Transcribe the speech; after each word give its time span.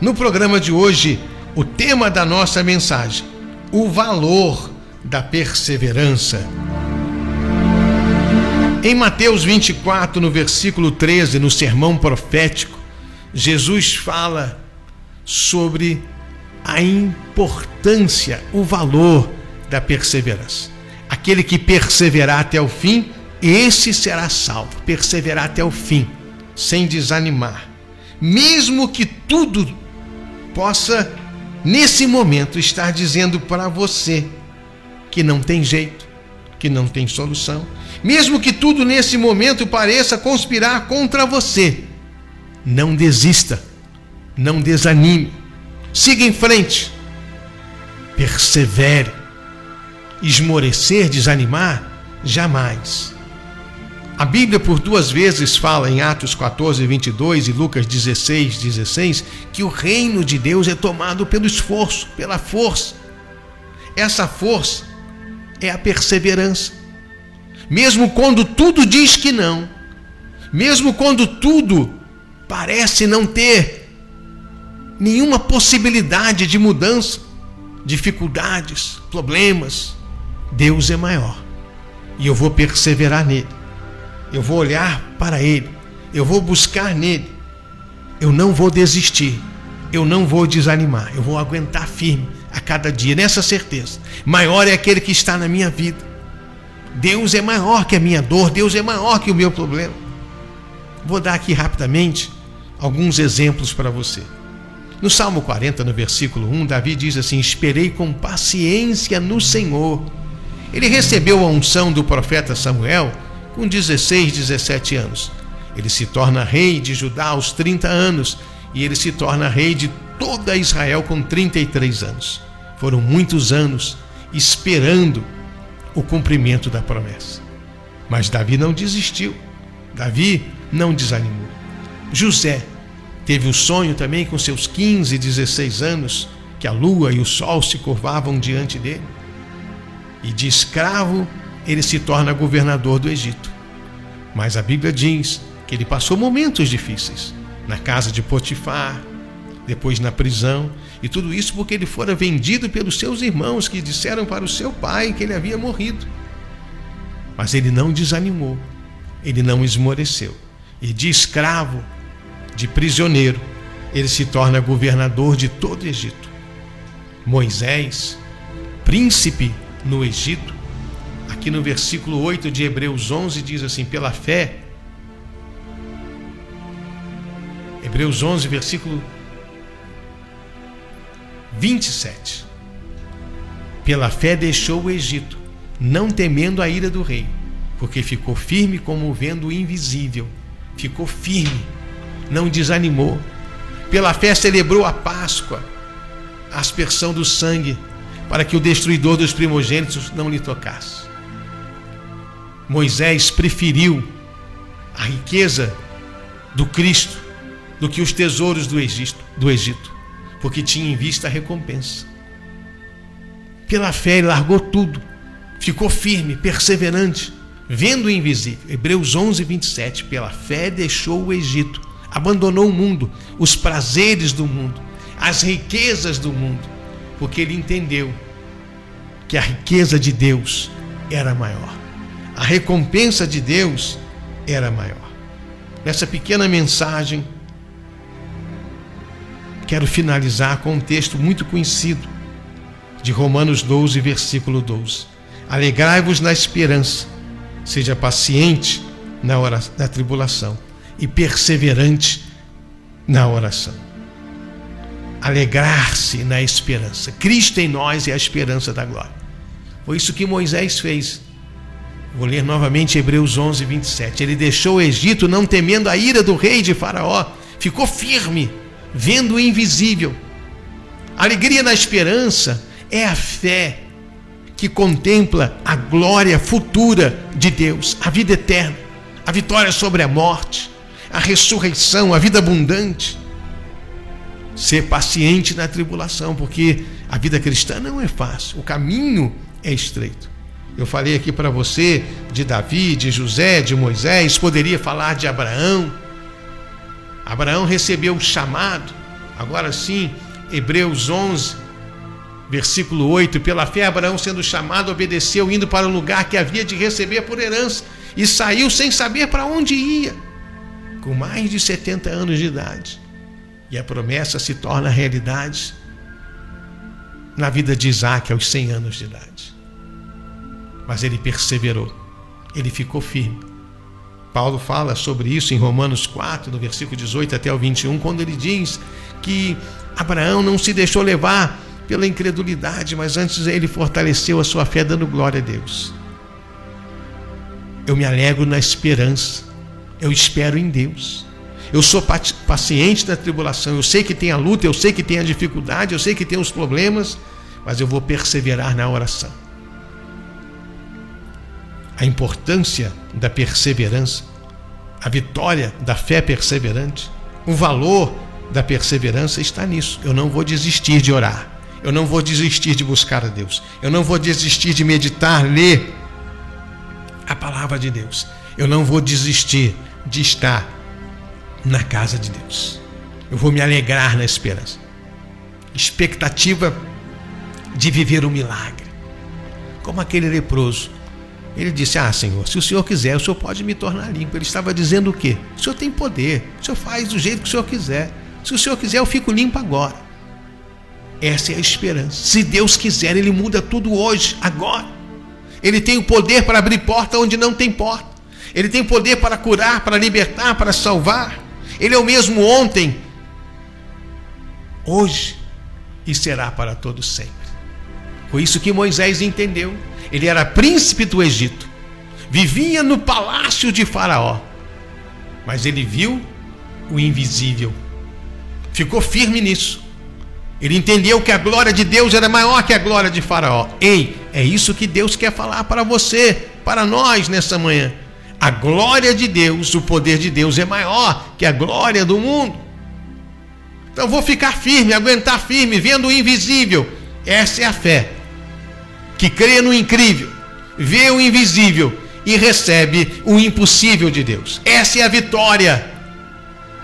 No 0.00 0.14
programa 0.14 0.60
de 0.60 0.70
hoje, 0.70 1.18
o 1.56 1.64
tema 1.64 2.08
da 2.08 2.24
nossa 2.24 2.62
mensagem: 2.62 3.26
o 3.72 3.88
valor 3.88 4.70
da 5.02 5.20
perseverança. 5.20 6.46
Em 8.84 8.94
Mateus 8.94 9.42
24, 9.42 10.20
no 10.20 10.30
versículo 10.30 10.92
13, 10.92 11.40
no 11.40 11.50
sermão 11.50 11.96
profético, 11.96 12.78
Jesus 13.34 13.96
fala 13.96 14.60
sobre 15.24 16.00
a 16.64 16.80
importância, 16.80 18.40
o 18.52 18.62
valor 18.62 19.28
da 19.68 19.80
perseverança. 19.80 20.70
Aquele 21.08 21.42
que 21.42 21.58
perseverar 21.58 22.38
até 22.38 22.60
o 22.60 22.68
fim, 22.68 23.08
esse 23.42 23.92
será 23.92 24.28
salvo. 24.28 24.80
Perseverar 24.86 25.46
até 25.46 25.64
o 25.64 25.72
fim, 25.72 26.06
sem 26.54 26.86
desanimar. 26.86 27.68
Mesmo 28.20 28.88
que 28.88 29.04
tudo 29.04 29.76
possa, 30.58 31.08
nesse 31.64 32.04
momento, 32.04 32.58
estar 32.58 32.90
dizendo 32.90 33.38
para 33.38 33.68
você 33.68 34.26
que 35.08 35.22
não 35.22 35.40
tem 35.40 35.62
jeito, 35.62 36.04
que 36.58 36.68
não 36.68 36.88
tem 36.88 37.06
solução. 37.06 37.64
Mesmo 38.02 38.40
que 38.40 38.52
tudo 38.52 38.84
nesse 38.84 39.16
momento 39.16 39.68
pareça 39.68 40.18
conspirar 40.18 40.88
contra 40.88 41.24
você, 41.24 41.84
não 42.66 42.96
desista, 42.96 43.62
não 44.36 44.60
desanime, 44.60 45.32
siga 45.92 46.24
em 46.24 46.32
frente, 46.32 46.90
persevere 48.16 49.12
esmorecer, 50.20 51.08
desanimar? 51.08 51.88
Jamais. 52.24 53.14
A 54.18 54.24
Bíblia 54.24 54.58
por 54.58 54.80
duas 54.80 55.12
vezes 55.12 55.56
fala 55.56 55.88
em 55.88 56.00
Atos 56.00 56.34
14, 56.34 56.84
22 56.84 57.46
e 57.46 57.52
Lucas 57.52 57.86
16, 57.86 58.58
16 58.58 59.24
que 59.52 59.62
o 59.62 59.68
reino 59.68 60.24
de 60.24 60.36
Deus 60.36 60.66
é 60.66 60.74
tomado 60.74 61.24
pelo 61.24 61.46
esforço, 61.46 62.08
pela 62.16 62.36
força. 62.36 62.96
Essa 63.94 64.26
força 64.26 64.82
é 65.60 65.70
a 65.70 65.78
perseverança. 65.78 66.72
Mesmo 67.70 68.10
quando 68.10 68.44
tudo 68.44 68.84
diz 68.84 69.14
que 69.14 69.30
não, 69.30 69.68
mesmo 70.52 70.94
quando 70.94 71.24
tudo 71.24 71.94
parece 72.48 73.06
não 73.06 73.24
ter 73.24 73.88
nenhuma 74.98 75.38
possibilidade 75.38 76.48
de 76.48 76.58
mudança, 76.58 77.20
dificuldades, 77.86 78.98
problemas, 79.12 79.94
Deus 80.50 80.90
é 80.90 80.96
maior. 80.96 81.40
E 82.18 82.26
eu 82.26 82.34
vou 82.34 82.50
perseverar 82.50 83.24
nele. 83.24 83.57
Eu 84.32 84.42
vou 84.42 84.58
olhar 84.58 85.02
para 85.18 85.42
ele. 85.42 85.68
Eu 86.12 86.24
vou 86.24 86.40
buscar 86.40 86.94
nele. 86.94 87.30
Eu 88.20 88.32
não 88.32 88.52
vou 88.52 88.70
desistir. 88.70 89.40
Eu 89.92 90.04
não 90.04 90.26
vou 90.26 90.46
desanimar. 90.46 91.12
Eu 91.14 91.22
vou 91.22 91.38
aguentar 91.38 91.86
firme 91.86 92.28
a 92.52 92.60
cada 92.60 92.90
dia, 92.90 93.14
nessa 93.14 93.42
certeza. 93.42 93.98
Maior 94.24 94.66
é 94.66 94.72
aquele 94.72 95.00
que 95.00 95.12
está 95.12 95.36
na 95.36 95.48
minha 95.48 95.70
vida. 95.70 96.06
Deus 96.94 97.34
é 97.34 97.40
maior 97.40 97.84
que 97.84 97.96
a 97.96 98.00
minha 98.00 98.20
dor. 98.20 98.50
Deus 98.50 98.74
é 98.74 98.82
maior 98.82 99.18
que 99.18 99.30
o 99.30 99.34
meu 99.34 99.50
problema. 99.50 99.94
Vou 101.04 101.20
dar 101.20 101.34
aqui 101.34 101.52
rapidamente 101.52 102.30
alguns 102.78 103.18
exemplos 103.18 103.72
para 103.72 103.90
você. 103.90 104.22
No 105.00 105.08
Salmo 105.08 105.42
40, 105.42 105.84
no 105.84 105.92
versículo 105.92 106.50
1, 106.50 106.66
Davi 106.66 106.96
diz 106.96 107.16
assim: 107.16 107.38
Esperei 107.38 107.90
com 107.90 108.12
paciência 108.12 109.20
no 109.20 109.40
Senhor 109.40 110.02
ele 110.72 110.88
recebeu 110.88 111.40
a 111.44 111.46
unção 111.46 111.90
do 111.90 112.04
profeta 112.04 112.54
Samuel 112.54 113.10
com 113.58 113.66
16, 113.66 114.34
17 114.34 114.94
anos. 114.94 115.32
Ele 115.76 115.88
se 115.88 116.06
torna 116.06 116.44
rei 116.44 116.78
de 116.78 116.94
Judá 116.94 117.30
aos 117.30 117.50
30 117.50 117.88
anos 117.88 118.38
e 118.72 118.84
ele 118.84 118.94
se 118.94 119.10
torna 119.10 119.48
rei 119.48 119.74
de 119.74 119.88
toda 120.16 120.56
Israel 120.56 121.02
com 121.02 121.20
33 121.20 122.04
anos. 122.04 122.40
Foram 122.76 123.00
muitos 123.00 123.52
anos 123.52 123.96
esperando 124.32 125.24
o 125.92 126.04
cumprimento 126.04 126.70
da 126.70 126.80
promessa. 126.80 127.40
Mas 128.08 128.30
Davi 128.30 128.56
não 128.56 128.72
desistiu. 128.72 129.34
Davi 129.92 130.46
não 130.70 130.94
desanimou. 130.94 131.48
José 132.12 132.64
teve 133.26 133.48
o 133.48 133.52
sonho 133.52 133.96
também 133.96 134.24
com 134.24 134.38
seus 134.38 134.68
15, 134.68 135.18
16 135.18 135.82
anos 135.82 136.28
que 136.60 136.68
a 136.68 136.72
lua 136.72 137.12
e 137.12 137.18
o 137.18 137.24
sol 137.24 137.60
se 137.60 137.78
curvavam 137.78 138.38
diante 138.38 138.78
dele 138.78 139.02
e 140.22 140.32
de 140.32 140.46
escravo 140.46 141.26
ele 141.72 141.82
se 141.82 141.98
torna 141.98 142.32
governador 142.32 142.98
do 142.98 143.08
Egito. 143.08 143.50
Mas 144.34 144.56
a 144.56 144.62
Bíblia 144.62 144.92
diz 144.92 145.40
que 145.66 145.74
ele 145.74 145.84
passou 145.84 146.16
momentos 146.16 146.68
difíceis 146.68 147.34
na 147.68 147.76
casa 147.76 148.10
de 148.10 148.22
Potifar, 148.22 148.98
depois 149.66 150.00
na 150.00 150.10
prisão, 150.10 150.70
e 151.02 151.08
tudo 151.08 151.34
isso 151.34 151.52
porque 151.52 151.74
ele 151.74 151.84
fora 151.84 152.14
vendido 152.14 152.70
pelos 152.70 152.98
seus 152.98 153.20
irmãos 153.20 153.68
que 153.68 153.82
disseram 153.82 154.24
para 154.24 154.42
o 154.42 154.48
seu 154.48 154.72
pai 154.72 155.12
que 155.12 155.22
ele 155.22 155.34
havia 155.34 155.58
morrido. 155.58 156.06
Mas 157.36 157.52
ele 157.52 157.70
não 157.70 157.92
desanimou, 157.92 158.58
ele 159.22 159.42
não 159.42 159.62
esmoreceu. 159.62 160.34
E 160.80 160.92
de 160.92 161.10
escravo, 161.10 161.84
de 162.56 162.66
prisioneiro, 162.66 163.38
ele 163.92 164.08
se 164.08 164.24
torna 164.24 164.58
governador 164.58 165.36
de 165.36 165.48
todo 165.48 165.82
o 165.82 165.86
Egito. 165.86 166.28
Moisés, 167.26 168.18
príncipe 168.84 169.54
no 169.84 170.02
Egito. 170.02 170.57
Aqui 171.28 171.50
no 171.50 171.62
versículo 171.62 172.20
8 172.22 172.50
de 172.50 172.64
Hebreus 172.64 173.10
11 173.10 173.42
diz 173.42 173.62
assim: 173.62 173.84
pela 173.84 174.10
fé. 174.10 174.58
Hebreus 177.82 178.22
11, 178.22 178.48
versículo 178.48 179.02
27. 181.58 182.44
Pela 183.84 184.10
fé 184.10 184.36
deixou 184.36 184.84
o 184.84 184.90
Egito, 184.90 185.38
não 185.80 186.10
temendo 186.10 186.60
a 186.60 186.68
ira 186.68 186.90
do 186.90 187.02
rei, 187.02 187.26
porque 187.78 188.02
ficou 188.02 188.36
firme 188.36 188.78
como 188.78 189.12
vendo 189.14 189.46
o 189.46 189.52
invisível. 189.52 190.28
Ficou 190.76 191.06
firme, 191.06 191.64
não 192.30 192.48
desanimou. 192.48 193.18
Pela 193.90 194.12
fé 194.12 194.34
celebrou 194.34 194.84
a 194.84 194.92
Páscoa, 194.92 195.64
a 196.52 196.60
aspersão 196.60 197.12
do 197.12 197.24
sangue 197.24 197.76
para 198.28 198.44
que 198.44 198.56
o 198.56 198.60
destruidor 198.60 199.16
dos 199.16 199.32
primogênitos 199.32 200.12
não 200.12 200.28
lhe 200.28 200.38
tocasse. 200.38 201.07
Moisés 202.68 203.30
preferiu 203.30 204.06
a 204.94 205.04
riqueza 205.04 205.74
do 206.54 206.66
Cristo 206.66 207.18
do 207.80 207.88
que 207.88 208.00
os 208.00 208.12
tesouros 208.12 208.66
do 208.66 208.78
Egito, 208.78 209.18
do 209.36 209.50
Egito, 209.50 209.92
porque 210.40 210.62
tinha 210.62 210.90
em 210.90 210.96
vista 210.96 211.28
a 211.28 211.30
recompensa. 211.30 212.06
Pela 213.68 213.92
fé 213.92 214.18
ele 214.18 214.26
largou 214.26 214.58
tudo, 214.58 215.00
ficou 215.60 215.88
firme, 215.88 216.36
perseverante, 216.36 217.32
vendo 217.68 218.06
o 218.06 218.10
invisível. 218.10 218.68
Hebreus 218.68 219.14
11, 219.14 219.44
27. 219.44 220.04
Pela 220.04 220.30
fé 220.30 220.70
deixou 220.70 221.24
o 221.24 221.32
Egito, 221.32 221.80
abandonou 222.10 222.68
o 222.68 222.72
mundo, 222.72 223.10
os 223.38 223.54
prazeres 223.54 224.32
do 224.32 224.46
mundo, 224.46 224.80
as 225.20 225.42
riquezas 225.42 226.18
do 226.18 226.32
mundo 226.32 226.78
porque 227.18 227.40
ele 227.40 227.54
entendeu 227.54 228.12
que 229.26 229.36
a 229.36 229.40
riqueza 229.40 229.98
de 229.98 230.12
Deus 230.12 230.70
era 231.10 231.34
maior, 231.34 231.74
a 232.38 232.44
recompensa 232.44 233.26
de 233.26 233.40
Deus 233.40 233.98
era 234.46 234.70
maior. 234.70 234.96
Nessa 235.84 236.06
pequena 236.06 236.46
mensagem, 236.46 237.26
quero 239.66 239.84
finalizar 239.84 240.58
com 240.58 240.74
um 240.74 240.80
texto 240.80 241.18
muito 241.18 241.44
conhecido 241.44 242.06
de 243.02 243.10
Romanos 243.10 243.60
12, 243.62 244.00
versículo 244.00 244.60
12. 244.60 245.06
Alegrai-vos 245.50 246.20
na 246.20 246.32
esperança, 246.32 247.08
seja 247.64 247.96
paciente 247.96 248.80
na, 249.20 249.36
hora, 249.40 249.60
na 249.76 249.88
tribulação 249.88 250.56
e 250.96 251.08
perseverante 251.08 252.24
na 253.08 253.28
oração 253.28 253.74
alegrar-se 255.20 256.18
na 256.18 256.40
esperança. 256.40 257.10
Cristo 257.10 257.58
em 257.58 257.66
nós 257.66 258.06
é 258.06 258.12
a 258.12 258.16
esperança 258.16 258.72
da 258.72 258.84
glória. 258.84 259.10
Foi 259.84 259.96
isso 259.96 260.12
que 260.12 260.24
Moisés 260.24 260.78
fez. 260.78 261.20
Vou 262.16 262.26
ler 262.26 262.42
novamente 262.42 262.98
Hebreus 262.98 263.36
11, 263.36 263.64
27. 263.64 264.22
Ele 264.22 264.34
deixou 264.34 264.76
o 264.76 264.80
Egito 264.80 265.28
não 265.28 265.44
temendo 265.44 265.88
a 265.88 265.96
ira 265.96 266.22
do 266.22 266.34
rei 266.34 266.62
de 266.62 266.74
Faraó, 266.74 267.26
ficou 267.58 267.86
firme, 267.86 268.50
vendo 268.94 269.34
o 269.34 269.40
invisível. 269.40 270.14
alegria 271.16 271.62
na 271.62 271.72
esperança 271.72 272.64
é 272.90 273.04
a 273.04 273.14
fé 273.14 273.80
que 274.56 274.68
contempla 274.68 275.56
a 275.64 275.76
glória 275.76 276.38
futura 276.38 277.18
de 277.36 277.50
Deus, 277.50 277.96
a 278.00 278.10
vida 278.10 278.32
eterna, 278.32 278.76
a 279.24 279.30
vitória 279.30 279.70
sobre 279.70 280.02
a 280.02 280.08
morte, 280.08 280.70
a 281.10 281.18
ressurreição, 281.18 282.12
a 282.12 282.18
vida 282.18 282.38
abundante 282.38 283.18
ser 284.58 284.88
paciente 284.88 285.54
na 285.54 285.68
tribulação, 285.68 286.34
porque 286.34 286.84
a 287.08 287.16
vida 287.16 287.38
cristã 287.38 287.78
não 287.78 288.00
é 288.00 288.08
fácil, 288.08 288.58
o 288.58 288.62
caminho 288.62 289.32
é 289.62 289.72
estreito. 289.72 290.28
Eu 290.78 290.86
falei 290.86 291.16
aqui 291.16 291.30
para 291.32 291.50
você 291.50 292.04
de 292.32 292.44
Davi, 292.44 292.96
de 292.96 293.10
José, 293.10 293.60
de 293.60 293.74
Moisés, 293.74 294.38
poderia 294.38 294.78
falar 294.78 295.14
de 295.14 295.26
Abraão. 295.26 295.92
Abraão 297.26 297.66
recebeu 297.66 298.14
o 298.14 298.20
chamado, 298.20 298.94
Agora 299.38 299.70
sim, 299.70 300.10
Hebreus 300.50 301.08
11, 301.08 301.54
versículo 302.50 303.08
8: 303.08 303.38
Pela 303.38 303.64
fé, 303.64 303.86
Abraão, 303.86 304.18
sendo 304.18 304.42
chamado, 304.42 304.90
obedeceu, 304.90 305.50
indo 305.50 305.68
para 305.68 305.86
o 305.86 305.90
lugar 305.90 306.28
que 306.28 306.36
havia 306.36 306.64
de 306.64 306.74
receber 306.74 307.22
por 307.22 307.38
herança, 307.38 307.84
e 308.16 308.26
saiu 308.26 308.68
sem 308.68 308.90
saber 308.90 309.28
para 309.28 309.46
onde 309.46 309.74
ia, 309.74 310.14
com 311.02 311.14
mais 311.14 311.48
de 311.48 311.60
70 311.60 312.10
anos 312.10 312.38
de 312.38 312.46
idade. 312.46 313.00
E 313.70 313.78
a 313.78 313.84
promessa 313.84 314.40
se 314.40 314.54
torna 314.54 314.88
realidade 314.88 315.72
na 317.36 317.48
vida 317.48 317.76
de 317.76 317.88
Isaac 317.88 318.32
aos 318.32 318.48
100 318.48 318.72
anos 318.72 318.96
de 318.96 319.04
idade. 319.04 319.57
Mas 320.88 321.04
ele 321.04 321.18
perseverou, 321.18 321.94
ele 322.56 322.70
ficou 322.70 323.00
firme. 323.00 323.38
Paulo 324.32 324.58
fala 324.58 324.94
sobre 324.94 325.28
isso 325.28 325.52
em 325.52 325.58
Romanos 325.58 326.06
4, 326.06 326.50
no 326.50 326.58
versículo 326.58 326.96
18 326.96 327.36
até 327.36 327.52
o 327.52 327.58
21, 327.58 327.98
quando 327.98 328.22
ele 328.22 328.34
diz 328.34 328.80
que 329.22 329.56
Abraão 329.96 330.42
não 330.42 330.56
se 330.56 330.72
deixou 330.72 331.02
levar 331.02 331.60
pela 331.86 332.06
incredulidade, 332.06 332.96
mas 332.96 333.16
antes 333.16 333.46
ele 333.46 333.68
fortaleceu 333.68 334.40
a 334.40 334.44
sua 334.44 334.64
fé 334.64 334.82
dando 334.82 335.06
glória 335.06 335.40
a 335.40 335.44
Deus. 335.44 335.92
Eu 337.86 337.96
me 337.96 338.04
alegro 338.04 338.46
na 338.46 338.58
esperança, 338.58 339.44
eu 340.00 340.10
espero 340.10 340.58
em 340.58 340.68
Deus. 340.68 341.26
Eu 341.72 341.82
sou 341.82 342.02
paciente 342.46 343.06
na 343.06 343.16
tribulação, 343.16 343.76
eu 343.76 343.82
sei 343.82 344.02
que 344.02 344.14
tem 344.14 344.30
a 344.30 344.36
luta, 344.36 344.66
eu 344.66 344.72
sei 344.72 344.92
que 344.92 345.02
tem 345.02 345.18
a 345.18 345.22
dificuldade, 345.22 345.94
eu 345.94 345.98
sei 345.98 346.14
que 346.14 346.24
tem 346.24 346.38
os 346.38 346.50
problemas, 346.50 347.18
mas 347.64 347.78
eu 347.80 347.86
vou 347.86 348.00
perseverar 348.00 348.74
na 348.74 348.88
oração. 348.88 349.47
A 351.98 352.04
importância 352.04 352.92
da 353.12 353.28
perseverança, 353.28 354.22
a 355.02 355.08
vitória 355.08 355.74
da 355.80 355.94
fé 355.94 356.20
perseverante, 356.20 357.10
o 357.44 357.52
valor 357.52 358.14
da 358.52 358.62
perseverança 358.62 359.40
está 359.40 359.66
nisso. 359.66 360.00
Eu 360.04 360.14
não 360.14 360.28
vou 360.28 360.44
desistir 360.44 361.02
de 361.02 361.12
orar. 361.12 361.48
Eu 361.82 361.92
não 361.92 362.06
vou 362.06 362.22
desistir 362.22 362.74
de 362.74 362.84
buscar 362.84 363.24
a 363.24 363.28
Deus. 363.28 363.62
Eu 363.82 363.90
não 363.90 364.02
vou 364.02 364.18
desistir 364.18 364.74
de 364.74 364.84
meditar, 364.84 365.44
ler 365.44 365.94
a 367.26 367.34
palavra 367.34 367.78
de 367.78 367.90
Deus. 367.90 368.26
Eu 368.56 368.66
não 368.66 368.84
vou 368.84 369.00
desistir 369.00 369.76
de 370.06 370.20
estar 370.20 370.66
na 371.64 371.82
casa 371.82 372.18
de 372.18 372.30
Deus. 372.30 372.80
Eu 373.30 373.36
vou 373.36 373.52
me 373.52 373.60
alegrar 373.60 374.16
na 374.16 374.24
esperança. 374.24 374.78
Expectativa 375.74 376.74
de 377.76 377.90
viver 377.90 378.24
um 378.24 378.30
milagre. 378.30 378.86
Como 379.82 380.00
aquele 380.00 380.28
leproso. 380.28 380.90
Ele 381.58 381.72
disse: 381.72 381.98
Ah, 381.98 382.12
Senhor, 382.12 382.46
se 382.46 382.56
o 382.56 382.62
Senhor 382.62 382.84
quiser, 382.84 383.16
o 383.16 383.20
Senhor 383.20 383.34
pode 383.34 383.64
me 383.64 383.74
tornar 383.74 384.12
limpo. 384.12 384.36
Ele 384.36 384.44
estava 384.44 384.72
dizendo 384.72 385.10
o 385.10 385.12
quê? 385.12 385.36
O 385.56 385.60
Senhor 385.60 385.74
tem 385.74 385.90
poder. 385.90 386.48
O 386.60 386.64
Senhor 386.64 386.76
faz 386.76 387.08
do 387.08 387.18
jeito 387.18 387.42
que 387.42 387.48
o 387.48 387.50
Senhor 387.50 387.64
quiser. 387.64 388.12
Se 388.44 388.54
o 388.54 388.58
Senhor 388.58 388.76
quiser, 388.76 388.98
eu 388.98 389.06
fico 389.06 389.32
limpo 389.32 389.58
agora. 389.58 389.96
Essa 391.20 391.52
é 391.52 391.56
a 391.56 391.58
esperança. 391.58 392.12
Se 392.12 392.44
Deus 392.44 392.76
quiser, 392.76 393.16
Ele 393.16 393.32
muda 393.32 393.60
tudo 393.60 393.92
hoje, 393.92 394.36
agora. 394.40 394.86
Ele 395.60 395.80
tem 395.80 395.98
o 395.98 396.04
poder 396.04 396.44
para 396.44 396.60
abrir 396.60 396.78
porta 396.78 397.18
onde 397.18 397.36
não 397.36 397.52
tem 397.52 397.72
porta. 397.72 398.06
Ele 398.54 398.68
tem 398.68 398.84
poder 398.84 399.16
para 399.16 399.36
curar, 399.36 399.80
para 399.84 399.98
libertar, 399.98 400.54
para 400.54 400.72
salvar. 400.72 401.38
Ele 401.80 401.94
é 401.94 401.98
o 401.98 402.04
mesmo 402.04 402.40
ontem, 402.40 402.96
hoje 404.84 405.36
e 406.06 406.14
será 406.14 406.50
para 406.50 406.74
todos 406.74 407.06
sempre. 407.06 407.32
Foi 408.30 408.42
isso 408.42 408.58
que 408.60 408.72
Moisés 408.72 409.20
entendeu. 409.20 409.74
Ele 410.12 410.26
era 410.26 410.44
príncipe 410.44 411.04
do 411.04 411.22
Egito, 411.22 411.68
vivia 412.30 412.82
no 412.82 412.98
palácio 412.98 413.70
de 413.70 413.84
Faraó, 413.84 414.38
mas 415.46 415.66
ele 415.66 415.84
viu 415.84 416.20
o 416.90 416.98
invisível, 416.98 417.72
ficou 418.72 419.00
firme 419.00 419.40
nisso. 419.40 419.86
Ele 420.60 420.76
entendeu 420.76 421.20
que 421.20 421.30
a 421.30 421.38
glória 421.38 421.72
de 421.72 421.84
Deus 421.84 422.14
era 422.14 422.28
maior 422.28 422.62
que 422.64 422.74
a 422.74 422.78
glória 422.78 423.08
de 423.10 423.22
Faraó. 423.22 423.68
Ei, 423.80 424.16
é 424.32 424.42
isso 424.42 424.74
que 424.74 424.88
Deus 424.88 425.14
quer 425.14 425.32
falar 425.32 425.62
para 425.64 425.84
você, 425.84 426.48
para 426.64 426.84
nós 426.84 427.28
nessa 427.28 427.56
manhã. 427.58 427.92
A 428.40 428.50
glória 428.50 429.14
de 429.14 429.28
Deus, 429.28 429.72
o 429.74 429.80
poder 429.80 430.18
de 430.18 430.30
Deus 430.30 430.58
é 430.58 430.64
maior 430.64 431.34
que 431.38 431.46
a 431.46 431.52
glória 431.52 432.04
do 432.04 432.18
mundo. 432.18 432.56
Então 433.92 434.08
vou 434.08 434.22
ficar 434.22 434.52
firme, 434.52 434.92
aguentar 434.92 435.40
firme, 435.40 435.78
vendo 435.78 436.08
o 436.08 436.12
invisível. 436.12 436.88
Essa 437.24 437.62
é 437.62 437.64
a 437.64 437.72
fé 437.72 438.17
que 439.18 439.28
crê 439.28 439.60
no 439.60 439.74
incrível, 439.74 440.30
vê 440.78 441.10
o 441.10 441.20
invisível 441.20 441.92
e 442.24 442.36
recebe 442.36 443.22
o 443.24 443.38
impossível 443.38 444.10
de 444.10 444.22
Deus. 444.22 444.60
Essa 444.64 445.00
é 445.00 445.02
a 445.02 445.08
vitória, 445.08 445.84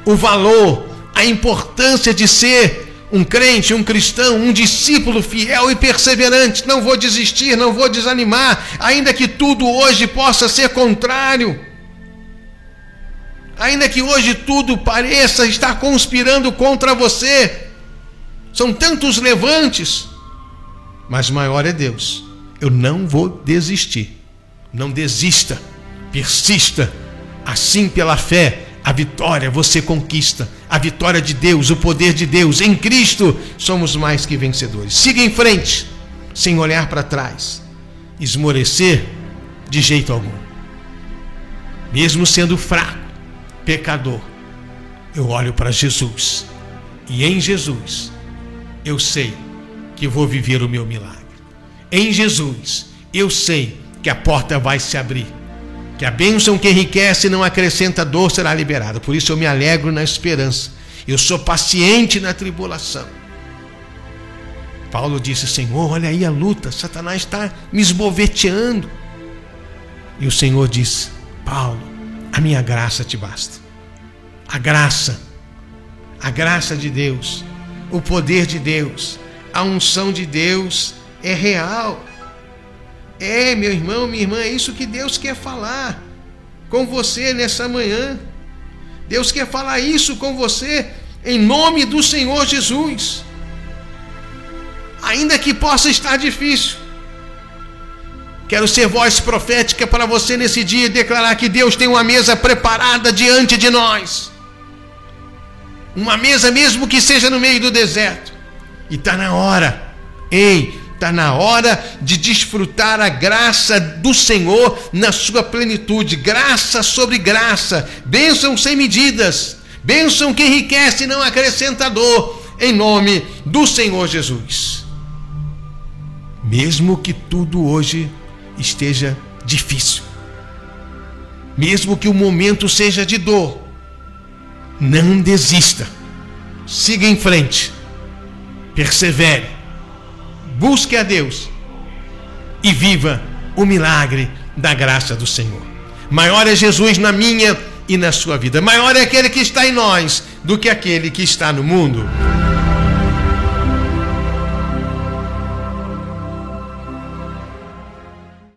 o 0.05 0.17
valor, 0.17 0.89
a 1.15 1.25
importância 1.25 2.13
de 2.13 2.27
ser 2.27 2.93
um 3.13 3.23
crente, 3.23 3.73
um 3.73 3.85
cristão, 3.85 4.37
um 4.37 4.53
discípulo 4.53 5.23
fiel 5.23 5.71
e 5.71 5.77
perseverante. 5.77 6.67
Não 6.67 6.83
vou 6.83 6.97
desistir, 6.97 7.57
não 7.57 7.73
vou 7.73 7.89
desanimar, 7.89 8.67
ainda 8.81 9.15
que 9.15 9.29
tudo 9.29 9.71
hoje 9.71 10.07
possa 10.09 10.49
ser 10.49 10.71
contrário. 10.71 11.59
Ainda 13.57 13.89
que 13.89 14.03
hoje 14.03 14.35
tudo 14.35 14.77
pareça 14.77 15.47
estar 15.47 15.79
conspirando 15.79 16.51
contra 16.51 16.93
você. 16.93 17.69
São 18.53 18.73
tantos 18.73 19.19
levantes, 19.19 20.09
mas 21.09 21.31
maior 21.31 21.67
é 21.67 21.73
Deus. 21.73 22.25
Eu 22.61 22.71
não 22.71 23.07
vou 23.07 23.29
desistir. 23.29 24.21
Não 24.73 24.91
desista, 24.91 25.61
persista, 26.11 26.93
assim 27.45 27.89
pela 27.89 28.17
fé 28.17 28.65
a 28.85 28.93
vitória 28.93 29.51
você 29.51 29.81
conquista. 29.81 30.47
A 30.69 30.79
vitória 30.79 31.23
de 31.23 31.33
Deus, 31.33 31.71
o 31.71 31.77
poder 31.77 32.13
de 32.13 32.27
Deus. 32.27 32.61
Em 32.61 32.77
Cristo 32.77 33.35
somos 33.57 33.97
mais 33.97 34.27
que 34.27 34.37
vencedores. 34.37 34.93
Siga 34.93 35.23
em 35.23 35.31
frente, 35.31 35.87
sem 36.35 36.59
olhar 36.59 36.91
para 36.91 37.03
trás. 37.03 37.63
Esmorecer 38.21 39.07
de 39.71 39.81
jeito 39.81 40.13
algum. 40.13 40.45
Mesmo 41.91 42.27
sendo 42.27 42.59
fraco, 42.59 42.99
pecador, 43.65 44.21
eu 45.17 45.29
olho 45.31 45.55
para 45.55 45.71
Jesus. 45.71 46.45
E 47.09 47.25
em 47.25 47.41
Jesus 47.41 48.13
eu 48.85 48.99
sei 48.99 49.33
que 49.97 50.09
vou 50.09 50.27
viver 50.27 50.63
o 50.63 50.69
meu 50.69 50.85
milagre. 50.85 51.25
Em 51.91 52.13
Jesus 52.13 52.87
eu 53.13 53.31
sei 53.31 53.79
que 54.03 54.11
a 54.11 54.15
porta 54.15 54.59
vai 54.59 54.79
se 54.79 54.97
abrir 54.97 55.27
que 55.99 56.05
a 56.05 56.11
bênção 56.11 56.59
que 56.59 56.69
enriquece 56.69 57.29
e 57.29 57.31
não 57.31 57.43
acrescenta 57.43 58.05
dor 58.05 58.31
será 58.31 58.53
liberada. 58.53 59.01
Por 59.01 59.15
isso 59.15 59.33
eu 59.33 59.37
me 59.37 59.47
alegro 59.47 59.93
na 59.93 60.03
esperança. 60.03 60.73
Eu 61.07 61.17
sou 61.19 61.39
paciente 61.39 62.19
na 62.19 62.35
tribulação. 62.35 63.07
Paulo 64.91 65.21
disse: 65.21 65.47
Senhor, 65.47 65.93
olha 65.93 66.09
aí 66.09 66.25
a 66.25 66.31
luta, 66.31 66.73
Satanás 66.73 67.23
está 67.23 67.53
me 67.73 67.81
esboveteando. 67.81 68.91
E 70.19 70.27
o 70.27 70.33
Senhor 70.33 70.69
disse: 70.69 71.09
Paulo, 71.45 71.81
a 72.33 72.41
minha 72.41 72.63
graça 72.63 73.05
te 73.05 73.17
basta. 73.17 73.59
A 74.49 74.59
graça, 74.59 75.21
a 76.21 76.31
graça 76.31 76.77
de 76.77 76.91
Deus, 76.91 77.45
o 77.91 78.01
poder 78.01 78.47
de 78.47 78.59
Deus, 78.59 79.19
a 79.55 79.63
unção 79.63 80.13
de 80.13 80.27
Deus 80.27 80.95
é 81.23 81.33
real. 81.33 82.05
É, 83.21 83.55
meu 83.55 83.71
irmão, 83.71 84.09
minha 84.09 84.25
irmã, 84.25 84.39
é 84.41 84.49
isso 84.49 84.73
que 84.73 84.85
Deus 84.85 85.17
quer 85.17 85.37
falar 85.37 86.03
com 86.69 86.85
você 86.85 87.33
nessa 87.33 87.69
manhã. 87.69 88.19
Deus 89.09 89.31
quer 89.31 89.47
falar 89.47 89.79
isso 89.79 90.17
com 90.17 90.37
você 90.37 90.91
em 91.25 91.39
nome 91.39 91.85
do 91.85 92.03
Senhor 92.03 92.45
Jesus. 92.45 93.25
Ainda 95.01 95.39
que 95.39 95.55
possa 95.55 95.89
estar 95.89 96.17
difícil. 96.17 96.79
Quero 98.49 98.67
ser 98.67 98.89
voz 98.89 99.21
profética 99.21 99.87
para 99.87 100.05
você 100.05 100.37
nesse 100.37 100.65
dia 100.65 100.87
e 100.87 100.89
declarar 100.89 101.37
que 101.37 101.49
Deus 101.49 101.77
tem 101.77 101.87
uma 101.87 102.03
mesa 102.03 102.35
preparada 102.35 103.13
diante 103.13 103.57
de 103.57 103.71
nós. 103.71 104.33
Uma 105.95 106.17
mesa, 106.17 106.51
mesmo 106.51 106.89
que 106.89 107.01
seja 107.01 107.31
no 107.31 107.39
meio 107.39 107.61
do 107.61 107.71
deserto. 107.71 108.34
E 108.91 108.97
está 108.97 109.17
na 109.17 109.35
hora. 109.35 109.95
Ei, 110.31 110.81
Está 110.95 111.13
na 111.13 111.35
hora 111.35 111.85
de 112.01 112.17
desfrutar 112.17 112.99
a 112.99 113.11
graça 113.11 113.79
do 113.79 114.15
Senhor 114.15 114.79
na 114.91 115.13
sua 115.13 115.43
plenitude. 115.43 116.17
Graça 116.17 116.83
sobre 116.83 117.19
graça. 117.19 117.87
Bênção 118.07 118.57
sem 118.57 118.75
medidas. 118.75 119.59
Bênção 119.83 120.33
que 120.33 120.43
enriquece 120.43 121.05
e 121.05 121.07
não 121.07 121.21
acrescenta 121.21 121.91
dor. 121.91 122.43
Em 122.59 122.73
nome 122.73 123.23
do 123.45 123.67
Senhor 123.67 124.09
Jesus. 124.09 124.87
Mesmo 126.43 126.97
que 126.97 127.13
tudo 127.13 127.63
hoje 127.67 128.11
esteja 128.57 129.15
difícil. 129.45 130.03
Mesmo 131.55 131.99
que 131.99 132.09
o 132.09 132.15
momento 132.15 132.67
seja 132.67 133.05
de 133.05 133.19
dor. 133.19 133.59
Não 134.81 135.21
desista. 135.21 135.87
Siga 136.67 137.07
em 137.07 137.17
frente. 137.17 137.74
Persevere 138.75 139.55
busque 140.59 140.97
a 140.97 141.03
Deus 141.03 141.49
e 142.63 142.73
viva 142.73 143.21
o 143.57 143.65
milagre 143.65 144.31
da 144.57 144.73
graça 144.73 145.15
do 145.15 145.27
Senhor. 145.27 145.63
Maior 146.11 146.47
é 146.47 146.55
Jesus 146.55 146.99
na 146.99 147.13
minha 147.13 147.57
e 147.89 147.97
na 147.97 148.13
sua 148.13 148.39
vida. 148.39 148.61
Maior 148.61 148.97
é 148.97 149.03
aquele 149.03 149.29
que 149.29 149.41
está 149.41 149.67
em 149.67 149.73
nós 149.73 150.23
do 150.43 150.57
que 150.57 150.69
aquele 150.69 151.11
que 151.11 151.23
está 151.23 151.53
no 151.53 151.63
mundo. 151.63 152.09